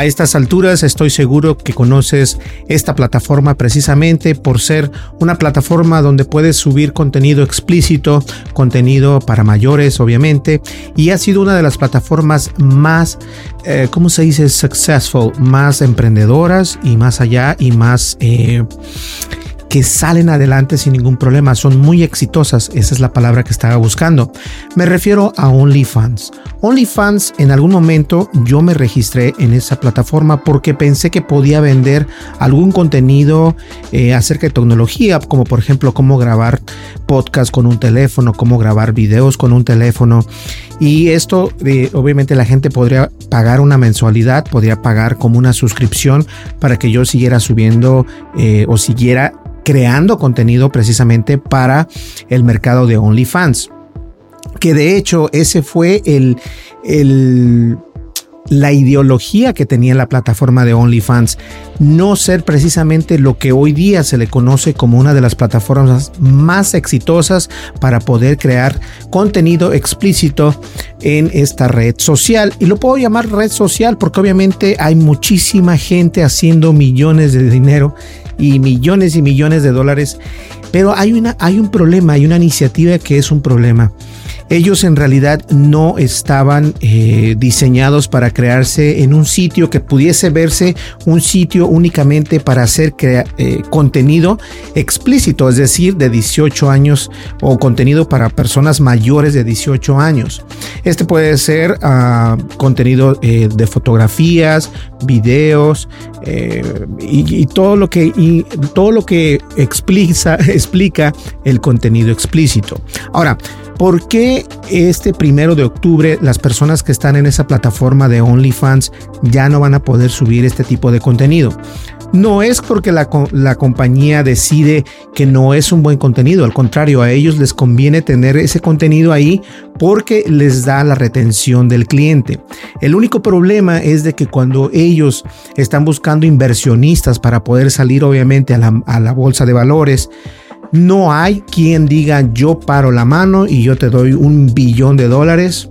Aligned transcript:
A 0.00 0.06
estas 0.06 0.34
alturas 0.34 0.82
estoy 0.82 1.10
seguro 1.10 1.58
que 1.58 1.74
conoces 1.74 2.38
esta 2.68 2.94
plataforma 2.94 3.58
precisamente 3.58 4.34
por 4.34 4.58
ser 4.58 4.90
una 5.18 5.34
plataforma 5.34 6.00
donde 6.00 6.24
puedes 6.24 6.56
subir 6.56 6.94
contenido 6.94 7.42
explícito, 7.44 8.24
contenido 8.54 9.18
para 9.18 9.44
mayores 9.44 10.00
obviamente, 10.00 10.62
y 10.96 11.10
ha 11.10 11.18
sido 11.18 11.42
una 11.42 11.54
de 11.54 11.62
las 11.62 11.76
plataformas 11.76 12.50
más, 12.56 13.18
eh, 13.66 13.88
¿cómo 13.90 14.08
se 14.08 14.22
dice? 14.22 14.48
Successful, 14.48 15.32
más 15.38 15.82
emprendedoras 15.82 16.78
y 16.82 16.96
más 16.96 17.20
allá 17.20 17.54
y 17.58 17.72
más... 17.72 18.16
Eh, 18.20 18.64
que 19.70 19.84
salen 19.84 20.28
adelante 20.28 20.76
sin 20.76 20.92
ningún 20.92 21.16
problema, 21.16 21.54
son 21.54 21.78
muy 21.78 22.02
exitosas, 22.02 22.70
esa 22.74 22.92
es 22.92 23.00
la 23.00 23.12
palabra 23.12 23.44
que 23.44 23.52
estaba 23.52 23.76
buscando. 23.76 24.32
Me 24.74 24.84
refiero 24.84 25.32
a 25.36 25.48
OnlyFans. 25.48 26.32
OnlyFans 26.60 27.34
en 27.38 27.52
algún 27.52 27.70
momento 27.70 28.28
yo 28.44 28.62
me 28.62 28.74
registré 28.74 29.32
en 29.38 29.54
esa 29.54 29.78
plataforma 29.78 30.42
porque 30.42 30.74
pensé 30.74 31.12
que 31.12 31.22
podía 31.22 31.60
vender 31.60 32.08
algún 32.40 32.72
contenido 32.72 33.54
eh, 33.92 34.12
acerca 34.12 34.48
de 34.48 34.52
tecnología, 34.52 35.20
como 35.20 35.44
por 35.44 35.60
ejemplo 35.60 35.94
cómo 35.94 36.18
grabar 36.18 36.60
podcast 37.06 37.52
con 37.52 37.66
un 37.66 37.78
teléfono, 37.78 38.32
cómo 38.32 38.58
grabar 38.58 38.92
videos 38.92 39.36
con 39.36 39.52
un 39.52 39.64
teléfono. 39.64 40.26
Y 40.80 41.10
esto, 41.10 41.52
eh, 41.64 41.90
obviamente, 41.92 42.34
la 42.34 42.44
gente 42.44 42.70
podría 42.70 43.10
pagar 43.28 43.60
una 43.60 43.78
mensualidad, 43.78 44.44
podría 44.50 44.82
pagar 44.82 45.16
como 45.16 45.38
una 45.38 45.52
suscripción 45.52 46.26
para 46.58 46.76
que 46.76 46.90
yo 46.90 47.04
siguiera 47.04 47.38
subiendo 47.38 48.06
eh, 48.36 48.64
o 48.66 48.76
siguiera 48.76 49.34
creando 49.70 50.18
contenido 50.18 50.72
precisamente 50.72 51.38
para 51.38 51.86
el 52.28 52.42
mercado 52.42 52.88
de 52.88 52.96
OnlyFans. 52.96 53.70
Que 54.58 54.74
de 54.74 54.96
hecho 54.96 55.28
ese 55.32 55.62
fue 55.62 56.02
el, 56.04 56.38
el 56.82 57.78
la 58.50 58.72
ideología 58.72 59.54
que 59.54 59.64
tenía 59.64 59.94
la 59.94 60.08
plataforma 60.08 60.64
de 60.64 60.74
OnlyFans, 60.74 61.38
no 61.78 62.16
ser 62.16 62.44
precisamente 62.44 63.18
lo 63.18 63.38
que 63.38 63.52
hoy 63.52 63.72
día 63.72 64.02
se 64.02 64.18
le 64.18 64.26
conoce 64.26 64.74
como 64.74 64.98
una 64.98 65.14
de 65.14 65.20
las 65.20 65.36
plataformas 65.36 66.12
más 66.18 66.74
exitosas 66.74 67.48
para 67.80 68.00
poder 68.00 68.38
crear 68.38 68.78
contenido 69.10 69.72
explícito 69.72 70.60
en 71.00 71.30
esta 71.32 71.68
red 71.68 71.94
social. 71.98 72.52
Y 72.58 72.66
lo 72.66 72.76
puedo 72.76 72.96
llamar 72.96 73.30
red 73.30 73.50
social 73.50 73.96
porque 73.96 74.20
obviamente 74.20 74.76
hay 74.80 74.96
muchísima 74.96 75.76
gente 75.76 76.24
haciendo 76.24 76.72
millones 76.72 77.32
de 77.32 77.48
dinero 77.48 77.94
y 78.40 78.58
millones 78.58 79.14
y 79.16 79.22
millones 79.22 79.62
de 79.62 79.70
dólares. 79.70 80.18
Pero 80.72 80.94
hay, 80.96 81.12
una, 81.12 81.36
hay 81.38 81.58
un 81.58 81.70
problema, 81.70 82.14
hay 82.14 82.26
una 82.26 82.36
iniciativa 82.36 82.98
que 82.98 83.18
es 83.18 83.30
un 83.30 83.40
problema. 83.40 83.92
Ellos 84.50 84.82
en 84.82 84.96
realidad 84.96 85.48
no 85.50 85.96
estaban 85.96 86.74
eh, 86.80 87.36
diseñados 87.38 88.08
para 88.08 88.32
crearse 88.32 89.04
en 89.04 89.14
un 89.14 89.24
sitio 89.24 89.70
que 89.70 89.78
pudiese 89.78 90.30
verse 90.30 90.74
un 91.06 91.20
sitio 91.20 91.68
únicamente 91.68 92.40
para 92.40 92.64
hacer 92.64 92.94
eh, 92.98 93.62
contenido 93.70 94.40
explícito, 94.74 95.48
es 95.48 95.56
decir, 95.56 95.96
de 95.96 96.10
18 96.10 96.68
años 96.68 97.12
o 97.40 97.60
contenido 97.60 98.08
para 98.08 98.28
personas 98.28 98.80
mayores 98.80 99.34
de 99.34 99.44
18 99.44 100.00
años. 100.00 100.44
Este 100.82 101.04
puede 101.04 101.38
ser 101.38 101.78
ah, 101.82 102.36
contenido 102.56 103.20
eh, 103.22 103.48
de 103.54 103.66
fotografías, 103.68 104.68
videos 105.04 105.88
y, 107.00 107.46
todo 107.46 107.76
lo 107.76 107.88
que 107.88 108.12
y 108.14 108.42
todo 108.74 108.92
lo 108.92 109.06
que 109.06 109.40
explica, 109.56 110.38
explica 110.60 111.12
el 111.44 111.60
contenido 111.60 112.12
explícito. 112.12 112.80
Ahora, 113.12 113.36
¿Por 113.80 114.08
qué 114.08 114.44
este 114.68 115.14
primero 115.14 115.54
de 115.54 115.64
octubre 115.64 116.18
las 116.20 116.38
personas 116.38 116.82
que 116.82 116.92
están 116.92 117.16
en 117.16 117.24
esa 117.24 117.46
plataforma 117.46 118.10
de 118.10 118.20
OnlyFans 118.20 118.92
ya 119.22 119.48
no 119.48 119.58
van 119.58 119.72
a 119.72 119.82
poder 119.82 120.10
subir 120.10 120.44
este 120.44 120.64
tipo 120.64 120.92
de 120.92 121.00
contenido? 121.00 121.56
No 122.12 122.42
es 122.42 122.60
porque 122.60 122.92
la, 122.92 123.08
la, 123.32 123.54
compañía 123.54 124.22
decide 124.22 124.84
que 125.14 125.24
no 125.24 125.54
es 125.54 125.72
un 125.72 125.82
buen 125.82 125.96
contenido, 125.96 126.44
al 126.44 126.52
contrario, 126.52 127.00
a 127.00 127.10
ellos 127.10 127.38
les 127.38 127.54
conviene 127.54 128.02
tener 128.02 128.36
ese 128.36 128.60
contenido 128.60 129.14
ahí 129.14 129.40
porque 129.78 130.24
les 130.28 130.66
da 130.66 130.84
la 130.84 130.94
retención 130.94 131.70
del 131.70 131.86
cliente. 131.86 132.38
El 132.82 132.94
único 132.94 133.22
problema 133.22 133.78
es 133.78 134.02
de 134.02 134.12
que 134.12 134.26
cuando 134.26 134.70
ellos 134.74 135.24
están 135.56 135.86
buscando 135.86 136.26
inversionistas 136.26 137.18
para 137.18 137.44
poder 137.44 137.70
salir 137.70 138.04
obviamente 138.04 138.52
a 138.52 138.58
la, 138.58 138.82
a 138.84 139.00
la 139.00 139.12
bolsa 139.12 139.46
de 139.46 139.54
valores, 139.54 140.10
no 140.72 141.12
hay 141.12 141.42
quien 141.42 141.86
diga 141.86 142.28
yo 142.32 142.60
paro 142.60 142.90
la 142.90 143.04
mano 143.04 143.46
y 143.46 143.62
yo 143.62 143.76
te 143.76 143.90
doy 143.90 144.12
un 144.12 144.52
billón 144.54 144.96
de 144.96 145.08
dólares 145.08 145.68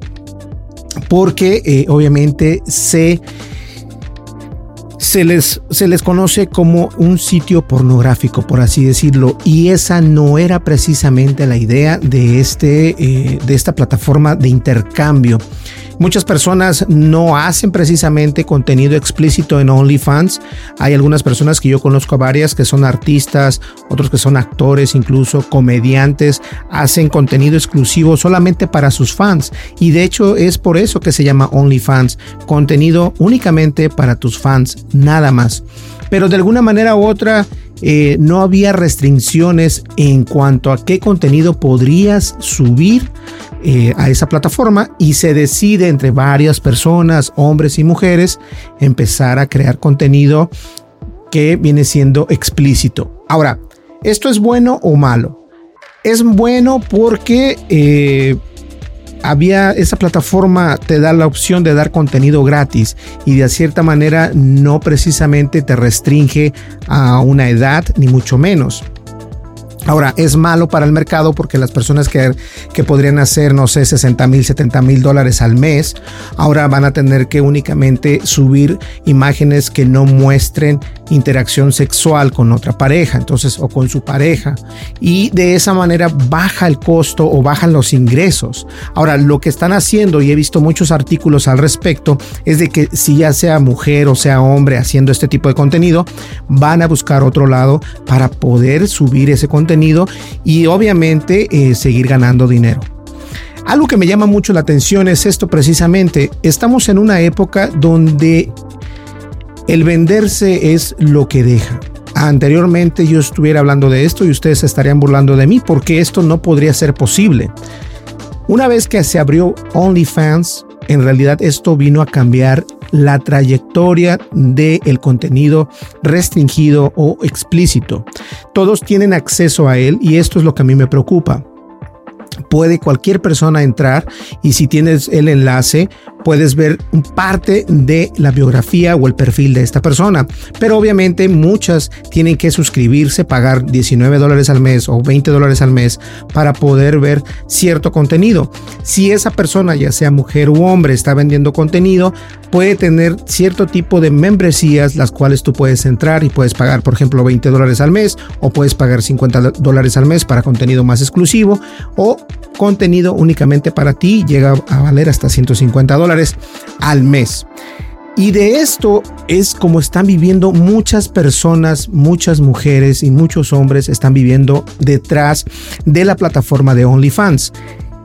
porque 1.07 1.61
eh, 1.65 1.85
obviamente 1.87 2.61
se, 2.65 3.21
se, 4.97 5.23
les, 5.23 5.61
se 5.69 5.87
les 5.87 6.03
conoce 6.03 6.47
como 6.47 6.89
un 6.97 7.17
sitio 7.17 7.67
pornográfico, 7.67 8.45
por 8.45 8.59
así 8.59 8.83
decirlo, 8.83 9.37
y 9.45 9.69
esa 9.69 10.01
no 10.01 10.37
era 10.37 10.63
precisamente 10.63 11.45
la 11.45 11.57
idea 11.57 11.97
de, 11.97 12.39
este, 12.39 12.95
eh, 12.97 13.39
de 13.45 13.53
esta 13.53 13.73
plataforma 13.73 14.35
de 14.35 14.49
intercambio. 14.49 15.37
Muchas 15.99 16.23
personas 16.23 16.85
no 16.87 17.35
hacen 17.35 17.71
precisamente 17.71 18.45
contenido 18.45 18.95
explícito 18.95 19.59
en 19.59 19.69
OnlyFans. 19.69 20.39
Hay 20.79 20.93
algunas 20.93 21.23
personas 21.23 21.59
que 21.59 21.67
yo 21.67 21.81
conozco 21.81 22.17
varias 22.17 22.55
que 22.55 22.63
son 22.63 22.85
artistas, 22.85 23.59
otros 23.89 24.09
que 24.09 24.17
son 24.17 24.37
actores, 24.37 24.95
incluso 24.95 25.47
comediantes, 25.49 26.41
hacen 26.71 27.09
contenido 27.09 27.57
exclusivo 27.57 28.15
solamente 28.15 28.65
para 28.65 28.91
sus 28.91 29.13
fans. 29.13 29.51
Y 29.81 29.91
de 29.91 30.03
hecho 30.03 30.37
es 30.37 30.57
por 30.57 30.77
eso 30.77 31.01
que 31.01 31.11
se 31.11 31.25
llama 31.25 31.49
OnlyFans, 31.51 32.17
contenido 32.45 33.13
únicamente 33.17 33.89
para 33.89 34.15
tus 34.15 34.39
fans, 34.39 34.85
nada 34.93 35.33
más. 35.33 35.65
Pero 36.09 36.29
de 36.29 36.37
alguna 36.37 36.61
manera 36.61 36.95
u 36.95 37.05
otra, 37.05 37.45
eh, 37.81 38.17
no 38.19 38.41
había 38.41 38.71
restricciones 38.73 39.83
en 39.95 40.23
cuanto 40.23 40.71
a 40.71 40.83
qué 40.83 40.99
contenido 40.99 41.59
podrías 41.59 42.35
subir 42.39 43.09
eh, 43.63 43.93
a 43.97 44.09
esa 44.09 44.29
plataforma 44.29 44.95
y 44.97 45.13
se 45.13 45.33
decide 45.33 45.87
entre 45.87 46.11
varias 46.11 46.59
personas, 46.59 47.33
hombres 47.35 47.79
y 47.79 47.83
mujeres, 47.83 48.39
empezar 48.79 49.39
a 49.39 49.47
crear 49.47 49.79
contenido 49.79 50.49
que 51.31 51.55
viene 51.55 51.83
siendo 51.83 52.27
explícito. 52.29 53.25
Ahora, 53.27 53.59
¿esto 54.03 54.29
es 54.29 54.39
bueno 54.39 54.79
o 54.81 54.95
malo? 54.95 55.47
Es 56.03 56.23
bueno 56.23 56.79
porque 56.89 57.57
eh, 57.69 58.37
había 59.23 59.71
esa 59.71 59.97
plataforma 59.97 60.77
te 60.77 60.99
da 60.99 61.13
la 61.13 61.27
opción 61.27 61.63
de 61.63 61.73
dar 61.73 61.91
contenido 61.91 62.43
gratis 62.43 62.95
y 63.25 63.35
de 63.35 63.49
cierta 63.49 63.83
manera 63.83 64.31
no 64.33 64.79
precisamente 64.79 65.61
te 65.61 65.75
restringe 65.75 66.53
a 66.87 67.19
una 67.19 67.49
edad 67.49 67.85
ni 67.97 68.07
mucho 68.07 68.37
menos. 68.37 68.83
Ahora, 69.89 70.13
es 70.17 70.35
malo 70.35 70.67
para 70.67 70.85
el 70.85 70.91
mercado 70.91 71.33
porque 71.33 71.57
las 71.57 71.71
personas 71.71 72.09
que, 72.09 72.35
que 72.73 72.83
podrían 72.83 73.17
hacer, 73.17 73.55
no 73.55 73.65
sé, 73.65 73.83
60 73.83 74.27
mil, 74.27 74.45
70 74.45 74.83
mil 74.83 75.01
dólares 75.01 75.41
al 75.41 75.55
mes, 75.55 75.95
ahora 76.37 76.67
van 76.67 76.85
a 76.85 76.91
tener 76.91 77.27
que 77.27 77.41
únicamente 77.41 78.19
subir 78.23 78.77
imágenes 79.05 79.71
que 79.71 79.87
no 79.87 80.05
muestren 80.05 80.79
interacción 81.09 81.71
sexual 81.71 82.31
con 82.31 82.51
otra 82.51 82.77
pareja, 82.77 83.17
entonces, 83.17 83.59
o 83.59 83.67
con 83.69 83.89
su 83.89 84.01
pareja. 84.01 84.55
Y 84.99 85.29
de 85.31 85.55
esa 85.55 85.73
manera 85.73 86.09
baja 86.29 86.67
el 86.67 86.79
costo 86.79 87.29
o 87.29 87.41
bajan 87.41 87.73
los 87.73 87.93
ingresos. 87.93 88.67
Ahora, 88.95 89.17
lo 89.17 89.39
que 89.39 89.49
están 89.49 89.73
haciendo, 89.73 90.21
y 90.21 90.31
he 90.31 90.35
visto 90.35 90.61
muchos 90.61 90.91
artículos 90.91 91.47
al 91.47 91.57
respecto, 91.57 92.17
es 92.45 92.59
de 92.59 92.69
que 92.69 92.87
si 92.91 93.17
ya 93.17 93.33
sea 93.33 93.59
mujer 93.59 94.07
o 94.07 94.15
sea 94.15 94.41
hombre 94.41 94.77
haciendo 94.77 95.11
este 95.11 95.27
tipo 95.27 95.49
de 95.49 95.55
contenido, 95.55 96.05
van 96.47 96.81
a 96.81 96.87
buscar 96.87 97.23
otro 97.23 97.47
lado 97.47 97.81
para 98.05 98.29
poder 98.29 98.87
subir 98.87 99.29
ese 99.29 99.47
contenido 99.47 100.07
y 100.43 100.65
obviamente 100.65 101.47
eh, 101.51 101.75
seguir 101.75 102.07
ganando 102.07 102.47
dinero. 102.47 102.81
Algo 103.65 103.85
que 103.85 103.97
me 103.97 104.07
llama 104.07 104.25
mucho 104.25 104.51
la 104.51 104.61
atención 104.61 105.07
es 105.07 105.27
esto 105.27 105.47
precisamente. 105.47 106.31
Estamos 106.41 106.89
en 106.89 106.97
una 106.97 107.21
época 107.21 107.67
donde 107.67 108.51
el 109.69 109.83
venderse 109.83 110.73
es 110.73 110.95
lo 110.97 111.27
que 111.29 111.43
deja. 111.43 111.79
Anteriormente 112.15 113.05
yo 113.05 113.19
estuviera 113.19 113.59
hablando 113.59 113.87
de 113.91 114.03
esto 114.03 114.25
y 114.25 114.31
ustedes 114.31 114.63
estarían 114.63 114.99
burlando 114.99 115.37
de 115.37 115.45
mí 115.45 115.61
porque 115.63 115.99
esto 115.99 116.23
no 116.23 116.41
podría 116.41 116.73
ser 116.73 116.95
posible. 116.95 117.51
Una 118.47 118.67
vez 118.67 118.87
que 118.87 119.03
se 119.03 119.19
abrió 119.19 119.53
OnlyFans, 119.75 120.65
en 120.87 121.03
realidad 121.03 121.39
esto 121.43 121.77
vino 121.77 122.01
a 122.01 122.07
cambiar 122.07 122.65
la 122.89 123.19
trayectoria 123.19 124.17
del 124.31 124.79
el 124.85 124.99
contenido 124.99 125.69
restringido 126.01 126.91
o 126.95 127.19
explícito. 127.21 128.03
Todos 128.55 128.81
tienen 128.81 129.13
acceso 129.13 129.69
a 129.69 129.77
él 129.77 129.99
y 130.01 130.15
esto 130.15 130.39
es 130.39 130.45
lo 130.45 130.55
que 130.55 130.63
a 130.63 130.65
mí 130.65 130.73
me 130.73 130.87
preocupa 130.87 131.45
puede 132.49 132.79
cualquier 132.79 133.21
persona 133.21 133.63
entrar 133.63 134.05
y 134.41 134.53
si 134.53 134.67
tienes 134.67 135.09
el 135.09 135.27
enlace 135.27 135.89
puedes 136.23 136.55
ver 136.55 136.77
parte 137.15 137.65
de 137.67 138.11
la 138.17 138.31
biografía 138.31 138.95
o 138.95 139.07
el 139.07 139.15
perfil 139.15 139.53
de 139.53 139.61
esta 139.61 139.81
persona. 139.81 140.27
Pero 140.59 140.77
obviamente 140.77 141.27
muchas 141.29 141.89
tienen 142.11 142.37
que 142.37 142.51
suscribirse, 142.51 143.25
pagar 143.25 143.65
19 143.65 144.17
dólares 144.17 144.49
al 144.49 144.59
mes 144.59 144.89
o 144.89 145.01
20 145.01 145.31
dólares 145.31 145.61
al 145.61 145.71
mes 145.71 145.99
para 146.33 146.53
poder 146.53 146.99
ver 146.99 147.23
cierto 147.47 147.91
contenido. 147.91 148.51
Si 148.83 149.11
esa 149.11 149.31
persona, 149.31 149.75
ya 149.75 149.91
sea 149.91 150.11
mujer 150.11 150.49
u 150.49 150.63
hombre, 150.63 150.93
está 150.93 151.13
vendiendo 151.13 151.53
contenido, 151.53 152.13
puede 152.51 152.75
tener 152.75 153.15
cierto 153.25 153.67
tipo 153.67 154.01
de 154.01 154.11
membresías 154.11 154.95
las 154.95 155.11
cuales 155.11 155.43
tú 155.43 155.53
puedes 155.53 155.85
entrar 155.85 156.23
y 156.23 156.29
puedes 156.29 156.53
pagar, 156.53 156.81
por 156.81 156.93
ejemplo, 156.93 157.23
20 157.23 157.49
dólares 157.49 157.81
al 157.81 157.91
mes 157.91 158.17
o 158.39 158.49
puedes 158.49 158.75
pagar 158.75 159.01
50 159.01 159.51
dólares 159.59 159.97
al 159.97 160.05
mes 160.05 160.25
para 160.25 160.41
contenido 160.41 160.83
más 160.83 161.01
exclusivo 161.01 161.59
o 161.95 162.17
contenido 162.59 163.13
únicamente 163.13 163.71
para 163.71 163.93
ti 163.93 164.25
llega 164.27 164.53
a 164.67 164.81
valer 164.81 165.07
hasta 165.07 165.29
150 165.29 165.95
dólares 165.95 166.35
al 166.81 167.03
mes. 167.03 167.47
Y 168.17 168.31
de 168.31 168.59
esto 168.59 169.01
es 169.29 169.53
como 169.53 169.79
están 169.79 170.05
viviendo 170.05 170.51
muchas 170.51 171.07
personas, 171.07 171.87
muchas 171.87 172.41
mujeres 172.41 173.01
y 173.01 173.11
muchos 173.11 173.53
hombres 173.53 173.87
están 173.87 174.13
viviendo 174.13 174.65
detrás 174.77 175.45
de 175.85 176.03
la 176.03 176.17
plataforma 176.17 176.75
de 176.75 176.83
OnlyFans. 176.83 177.53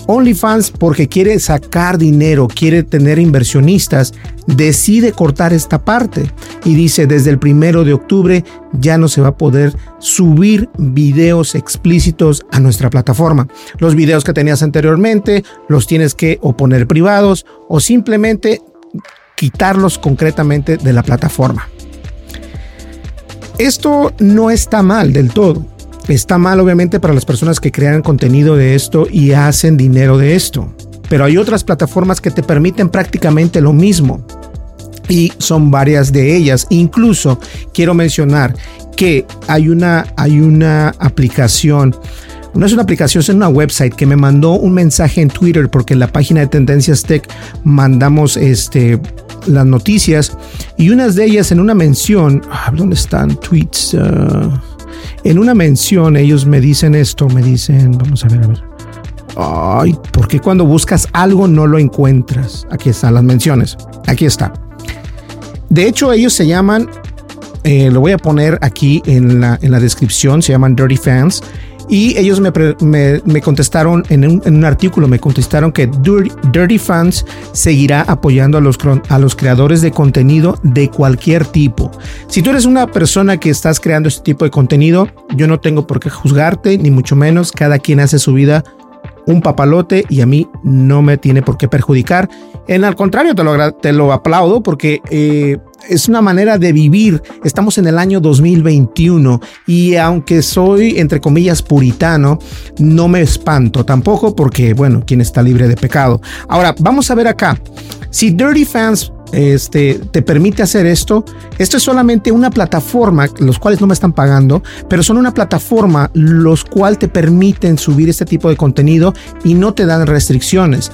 OnlyFans, 0.06 0.70
porque 0.70 1.08
quiere 1.08 1.38
sacar 1.38 1.98
dinero, 1.98 2.48
quiere 2.48 2.82
tener 2.82 3.18
inversionistas, 3.18 4.12
decide 4.46 5.12
cortar 5.12 5.52
esta 5.52 5.84
parte 5.84 6.30
y 6.64 6.74
dice 6.74 7.06
desde 7.06 7.30
el 7.30 7.38
primero 7.38 7.84
de 7.84 7.94
octubre 7.94 8.44
ya 8.72 8.98
no 8.98 9.08
se 9.08 9.20
va 9.20 9.28
a 9.28 9.36
poder 9.36 9.74
subir 9.98 10.68
videos 10.78 11.54
explícitos 11.54 12.44
a 12.50 12.60
nuestra 12.60 12.90
plataforma. 12.90 13.48
Los 13.78 13.94
videos 13.94 14.24
que 14.24 14.32
tenías 14.32 14.62
anteriormente 14.62 15.44
los 15.68 15.86
tienes 15.86 16.14
que 16.14 16.38
o 16.42 16.56
poner 16.56 16.86
privados 16.86 17.46
o 17.68 17.80
simplemente 17.80 18.60
quitarlos 19.36 19.98
concretamente 19.98 20.76
de 20.76 20.92
la 20.92 21.02
plataforma. 21.02 21.68
Esto 23.58 24.12
no 24.18 24.50
está 24.50 24.82
mal 24.82 25.12
del 25.12 25.30
todo 25.32 25.73
Está 26.08 26.36
mal 26.36 26.60
obviamente 26.60 27.00
para 27.00 27.14
las 27.14 27.24
personas 27.24 27.60
que 27.60 27.72
crean 27.72 28.02
contenido 28.02 28.56
de 28.56 28.74
esto 28.74 29.06
y 29.10 29.32
hacen 29.32 29.76
dinero 29.76 30.18
de 30.18 30.34
esto. 30.34 30.74
Pero 31.08 31.24
hay 31.24 31.36
otras 31.36 31.64
plataformas 31.64 32.20
que 32.20 32.30
te 32.30 32.42
permiten 32.42 32.88
prácticamente 32.88 33.60
lo 33.60 33.72
mismo. 33.72 34.26
Y 35.08 35.32
son 35.38 35.70
varias 35.70 36.12
de 36.12 36.36
ellas. 36.36 36.66
Incluso 36.70 37.38
quiero 37.72 37.94
mencionar 37.94 38.54
que 38.96 39.26
hay 39.48 39.68
una, 39.68 40.06
hay 40.16 40.40
una 40.40 40.94
aplicación 40.98 41.94
no 42.54 42.66
es 42.66 42.72
una 42.72 42.82
aplicación, 42.82 43.20
es 43.20 43.28
una 43.28 43.48
website 43.48 43.94
que 43.94 44.06
me 44.06 44.14
mandó 44.14 44.52
un 44.52 44.72
mensaje 44.72 45.20
en 45.20 45.28
Twitter 45.28 45.68
porque 45.68 45.94
en 45.94 45.98
la 45.98 46.06
página 46.06 46.40
de 46.40 46.46
Tendencias 46.46 47.02
Tech 47.02 47.28
mandamos 47.64 48.36
este, 48.36 49.00
las 49.46 49.66
noticias 49.66 50.36
y 50.78 50.90
unas 50.90 51.16
de 51.16 51.24
ellas 51.24 51.50
en 51.50 51.58
una 51.58 51.74
mención, 51.74 52.42
ah, 52.52 52.72
¿dónde 52.72 52.94
están 52.94 53.34
tweets? 53.40 53.96
Ah, 53.98 54.62
en 55.24 55.38
una 55.38 55.54
mención 55.54 56.16
ellos 56.16 56.46
me 56.46 56.60
dicen 56.60 56.94
esto, 56.94 57.28
me 57.28 57.42
dicen, 57.42 57.92
vamos 57.92 58.24
a 58.24 58.28
ver, 58.28 58.44
a 58.44 58.46
ver. 58.46 58.62
Ay, 59.36 59.96
¿por 60.12 60.28
qué 60.28 60.38
cuando 60.38 60.64
buscas 60.64 61.08
algo 61.12 61.48
no 61.48 61.66
lo 61.66 61.78
encuentras? 61.78 62.66
Aquí 62.70 62.90
están 62.90 63.14
las 63.14 63.24
menciones. 63.24 63.76
Aquí 64.06 64.26
está. 64.26 64.52
De 65.70 65.88
hecho, 65.88 66.12
ellos 66.12 66.32
se 66.32 66.46
llaman, 66.46 66.88
eh, 67.64 67.90
lo 67.90 68.00
voy 68.00 68.12
a 68.12 68.18
poner 68.18 68.58
aquí 68.60 69.02
en 69.06 69.40
la, 69.40 69.58
en 69.60 69.72
la 69.72 69.80
descripción, 69.80 70.40
se 70.42 70.52
llaman 70.52 70.76
Dirty 70.76 70.96
Fans. 70.96 71.42
Y 71.88 72.16
ellos 72.16 72.40
me, 72.40 73.40
contestaron 73.40 74.04
en 74.08 74.42
un, 74.46 74.64
artículo, 74.64 75.08
me 75.08 75.18
contestaron 75.18 75.72
que 75.72 75.90
Dirty, 76.52 76.78
Fans 76.78 77.24
seguirá 77.52 78.02
apoyando 78.02 78.58
a 78.58 78.60
los, 78.60 78.78
a 79.08 79.18
los 79.18 79.36
creadores 79.36 79.82
de 79.82 79.90
contenido 79.90 80.58
de 80.62 80.88
cualquier 80.90 81.44
tipo. 81.46 81.90
Si 82.26 82.42
tú 82.42 82.50
eres 82.50 82.64
una 82.64 82.86
persona 82.86 83.38
que 83.38 83.50
estás 83.50 83.80
creando 83.80 84.08
este 84.08 84.22
tipo 84.22 84.44
de 84.44 84.50
contenido, 84.50 85.08
yo 85.36 85.46
no 85.46 85.60
tengo 85.60 85.86
por 85.86 86.00
qué 86.00 86.10
juzgarte, 86.10 86.78
ni 86.78 86.90
mucho 86.90 87.16
menos. 87.16 87.52
Cada 87.52 87.78
quien 87.78 88.00
hace 88.00 88.18
su 88.18 88.32
vida 88.32 88.64
un 89.26 89.40
papalote 89.40 90.04
y 90.08 90.20
a 90.20 90.26
mí 90.26 90.48
no 90.62 91.02
me 91.02 91.16
tiene 91.18 91.42
por 91.42 91.56
qué 91.56 91.68
perjudicar. 91.68 92.28
En 92.66 92.84
al 92.84 92.96
contrario, 92.96 93.34
te 93.34 93.44
lo, 93.44 93.72
te 93.74 93.92
lo 93.92 94.12
aplaudo 94.12 94.62
porque 94.62 95.00
eh, 95.10 95.58
es 95.88 96.08
una 96.08 96.20
manera 96.22 96.58
de 96.58 96.72
vivir. 96.72 97.22
Estamos 97.44 97.78
en 97.78 97.86
el 97.86 97.98
año 97.98 98.20
2021 98.20 99.40
y 99.66 99.96
aunque 99.96 100.42
soy, 100.42 100.98
entre 100.98 101.20
comillas, 101.20 101.62
puritano, 101.62 102.38
no 102.78 103.08
me 103.08 103.22
espanto 103.22 103.84
tampoco 103.84 104.34
porque, 104.34 104.74
bueno, 104.74 105.02
quien 105.06 105.20
está 105.20 105.42
libre 105.42 105.68
de 105.68 105.76
pecado. 105.76 106.20
Ahora, 106.48 106.74
vamos 106.80 107.10
a 107.10 107.14
ver 107.14 107.28
acá. 107.28 107.58
Si 108.10 108.30
Dirty 108.30 108.64
Fans 108.64 109.12
este, 109.34 110.00
te 110.10 110.22
permite 110.22 110.62
hacer 110.62 110.86
esto. 110.86 111.24
Esto 111.58 111.76
es 111.76 111.82
solamente 111.82 112.32
una 112.32 112.50
plataforma, 112.50 113.26
los 113.38 113.58
cuales 113.58 113.80
no 113.80 113.86
me 113.86 113.94
están 113.94 114.12
pagando, 114.12 114.62
pero 114.88 115.02
son 115.02 115.16
una 115.16 115.34
plataforma 115.34 116.10
los 116.14 116.64
cuales 116.64 116.98
te 116.98 117.08
permiten 117.08 117.76
subir 117.78 118.08
este 118.08 118.24
tipo 118.24 118.48
de 118.48 118.56
contenido 118.56 119.12
y 119.42 119.54
no 119.54 119.74
te 119.74 119.86
dan 119.86 120.06
restricciones. 120.06 120.92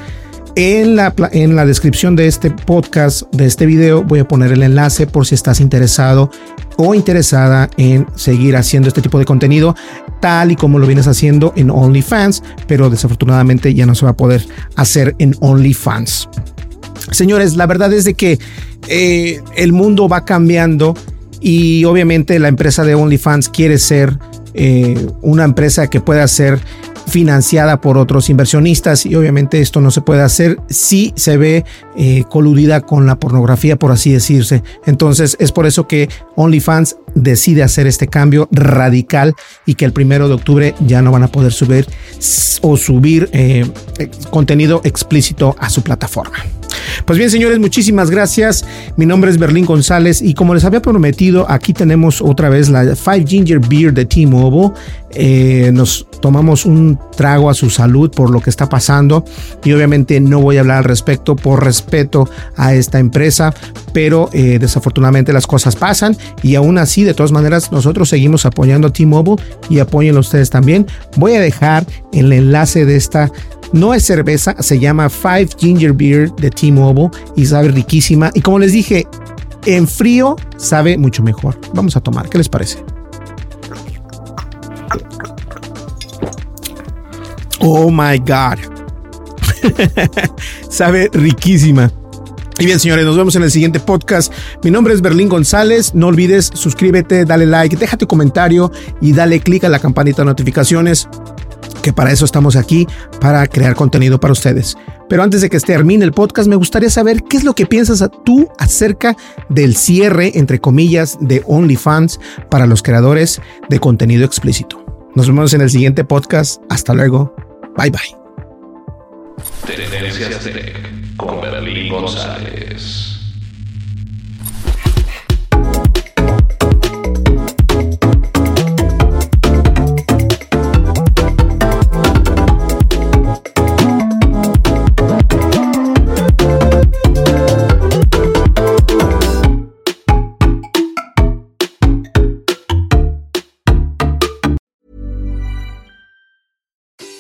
En 0.57 0.97
la, 0.97 1.15
en 1.33 1.55
la 1.55 1.65
descripción 1.65 2.17
de 2.17 2.27
este 2.27 2.51
podcast, 2.51 3.23
de 3.33 3.47
este 3.47 3.67
video, 3.67 4.03
voy 4.03 4.19
a 4.19 4.27
poner 4.27 4.51
el 4.51 4.65
enlace 4.65 5.07
por 5.07 5.25
si 5.25 5.37
estás 5.37 5.61
interesado 5.61 6.31
o 6.77 6.95
interesada 6.95 7.71
en 7.77 8.07
seguir 8.17 8.57
haciendo 8.57 8.89
este 8.89 9.03
tipo 9.03 9.19
de 9.19 9.25
contenido, 9.25 9.77
tal 10.21 10.51
y 10.51 10.57
como 10.57 10.79
lo 10.79 10.87
vienes 10.87 11.07
haciendo 11.07 11.53
en 11.57 11.71
OnlyFans, 11.71 12.43
pero 12.67 12.91
desafortunadamente 12.91 13.75
ya 13.75 13.87
no 13.87 13.95
se 13.95 14.07
va 14.07 14.13
a 14.13 14.17
poder 14.17 14.45
hacer 14.77 15.15
en 15.19 15.37
OnlyFans. 15.41 16.29
Señores, 17.11 17.57
la 17.57 17.67
verdad 17.67 17.93
es 17.93 18.05
de 18.05 18.15
que 18.15 18.39
eh, 18.89 19.41
el 19.57 19.73
mundo 19.73 20.09
va 20.09 20.25
cambiando 20.25 20.95
y 21.41 21.85
obviamente 21.85 22.39
la 22.39 22.49
empresa 22.49 22.85
de 22.85 22.95
OnlyFans 22.95 23.49
quiere 23.49 23.79
ser 23.79 24.19
eh, 24.55 25.07
una 25.23 25.45
empresa 25.45 25.89
que 25.89 26.01
pueda 26.01 26.27
ser 26.29 26.61
financiada 27.07 27.81
por 27.81 27.99
otros 27.99 28.31
inversionistas 28.31 29.05
y 29.05 29.17
obviamente 29.17 29.61
esto 29.61 29.81
no 29.81 29.91
se 29.91 30.01
puede 30.01 30.23
hacer 30.23 30.59
si 30.69 31.13
se 31.17 31.37
ve 31.37 31.65
eh, 31.97 32.25
coludida 32.29 32.83
con 32.83 33.07
la 33.07 33.19
pornografía, 33.19 33.77
por 33.77 33.91
así 33.91 34.13
decirse. 34.13 34.63
Entonces 34.87 35.37
es 35.41 35.51
por 35.51 35.67
eso 35.67 35.89
que 35.89 36.09
OnlyFans 36.37 36.97
decide 37.15 37.65
hacer 37.65 37.87
este 37.89 38.07
cambio 38.07 38.49
radical 38.53 39.35
y 39.67 39.75
que 39.75 39.85
el 39.85 39.93
primero 39.93 40.29
de 40.29 40.35
octubre 40.35 40.75
ya 40.87 41.03
no 41.03 41.11
van 41.11 41.25
a 41.25 41.29
poder 41.29 41.53
subir 41.53 41.87
o 42.63 42.77
subir 42.77 43.29
contenido 44.31 44.81
explícito 44.85 45.57
a 45.59 45.71
su 45.71 45.83
plataforma. 45.83 46.39
Pues 47.05 47.19
bien, 47.19 47.31
señores, 47.31 47.59
muchísimas 47.59 48.11
gracias. 48.11 48.65
Mi 48.97 49.07
nombre 49.07 49.31
es 49.31 49.39
Berlín 49.39 49.65
González 49.65 50.23
y 50.23 50.35
como 50.35 50.55
les 50.55 50.65
había 50.65 50.83
prometido, 50.83 51.47
aquí 51.49 51.73
tenemos 51.73 52.21
otra 52.21 52.49
vez 52.49 52.69
la 52.69 52.95
Five 52.95 53.25
Ginger 53.27 53.59
Beer 53.59 53.93
de 53.93 54.05
T-Mobile. 54.05 54.73
Eh, 55.13 55.71
nos 55.73 56.07
tomamos 56.21 56.65
un 56.65 56.99
trago 57.17 57.51
a 57.51 57.55
su 57.55 57.69
salud 57.69 58.11
por 58.13 58.31
lo 58.31 58.41
que 58.41 58.49
está 58.49 58.69
pasando 58.69 59.25
y 59.65 59.73
obviamente 59.73 60.21
no 60.21 60.41
voy 60.41 60.57
a 60.57 60.61
hablar 60.61 60.79
al 60.79 60.85
respecto 60.85 61.35
por 61.35 61.65
respeto 61.65 62.29
a 62.57 62.75
esta 62.75 63.01
empresa, 63.01 63.53
pero 63.93 64.31
eh, 64.33 64.59
desafortunadamente 64.61 65.33
las 65.33 65.49
cosas 65.49 65.75
pasan 65.75 66.17
y 66.43 66.55
aún 66.55 66.79
así, 66.79 67.03
de 67.03 67.15
todas 67.15 67.33
maneras, 67.33 67.73
nosotros 67.73 68.09
seguimos 68.09 68.47
apoyando 68.47 68.89
a 68.89 68.93
T-Mobile 68.93 69.43
y 69.69 69.81
apóyenlo 69.81 70.21
ustedes 70.21 70.51
también. 70.51 70.87
Voy 71.17 71.35
a 71.35 71.41
dejar 71.41 71.85
el 72.13 72.33
enlace 72.33 72.85
de 72.85 72.97
esta 72.97 73.33
no 73.73 73.95
es 73.95 74.05
cerveza, 74.05 74.57
se 74.61 74.79
llama 74.81 75.09
Five 75.09 75.51
Ginger 75.57 75.93
Beer 75.93 76.33
de 76.35 76.51
T-Mobile 76.51 76.90
y 77.37 77.47
sabe 77.47 77.69
riquísima. 77.69 78.31
Y 78.35 78.41
como 78.41 78.59
les 78.59 78.73
dije, 78.73 79.07
en 79.67 79.87
frío 79.87 80.37
sabe 80.57 80.99
mucho 80.99 81.23
mejor. 81.23 81.59
Vamos 81.75 81.97
a 81.97 82.01
tomar, 82.01 82.29
¿qué 82.29 82.39
les 82.39 82.49
parece? 82.49 82.83
Oh 87.61 87.91
my 87.91 88.19
God. 88.19 88.59
sabe 90.69 91.11
riquísima. 91.13 91.91
Y 92.59 92.67
bien, 92.67 92.79
señores, 92.79 93.07
nos 93.07 93.17
vemos 93.17 93.35
en 93.37 93.43
el 93.43 93.51
siguiente 93.51 93.81
podcast. 93.81 94.33
Mi 94.63 94.71
nombre 94.71 94.93
es 94.93 95.01
Berlín 95.01 95.31
González. 95.31 95.95
No 95.95 96.09
olvides 96.09 96.51
suscríbete, 96.53 97.25
dale 97.25 97.47
like, 97.47 97.77
déjate 97.77 98.07
comentario 98.07 98.71
y 99.01 99.13
dale 99.13 99.41
click 99.41 99.65
a 99.65 99.69
la 99.71 99.79
campanita 99.79 100.23
de 100.23 100.27
notificaciones 100.27 101.09
que 101.81 101.93
para 101.93 102.13
eso 102.13 102.25
estamos 102.25 102.57
aquí, 102.57 102.87
para 103.21 103.47
crear 103.47 103.75
contenido 103.75 104.21
para 104.21 104.33
ustedes. 104.33 104.77
Pero 105.11 105.25
antes 105.25 105.41
de 105.41 105.51
que 105.51 105.59
termine 105.59 106.05
el 106.05 106.13
podcast, 106.13 106.49
me 106.49 106.55
gustaría 106.55 106.89
saber 106.89 107.25
qué 107.25 107.37
es 107.37 107.43
lo 107.43 107.53
que 107.53 107.67
piensas 107.67 108.09
tú 108.25 108.49
acerca 108.59 109.17
del 109.49 109.75
cierre, 109.75 110.39
entre 110.39 110.61
comillas, 110.61 111.19
de 111.21 111.43
OnlyFans 111.47 112.21
para 112.49 112.67
los 112.69 112.81
creadores 112.81 113.43
de 113.69 113.81
contenido 113.81 114.25
explícito. 114.25 114.85
Nos 115.17 115.27
vemos 115.27 115.53
en 115.53 115.63
el 115.63 115.71
siguiente 115.71 116.05
podcast. 116.05 116.63
Hasta 116.69 116.95
luego. 116.95 117.35
Bye 117.77 117.91
bye. 117.91 118.17
con 121.17 121.41
Berlín 121.41 121.93
González. 121.93 123.20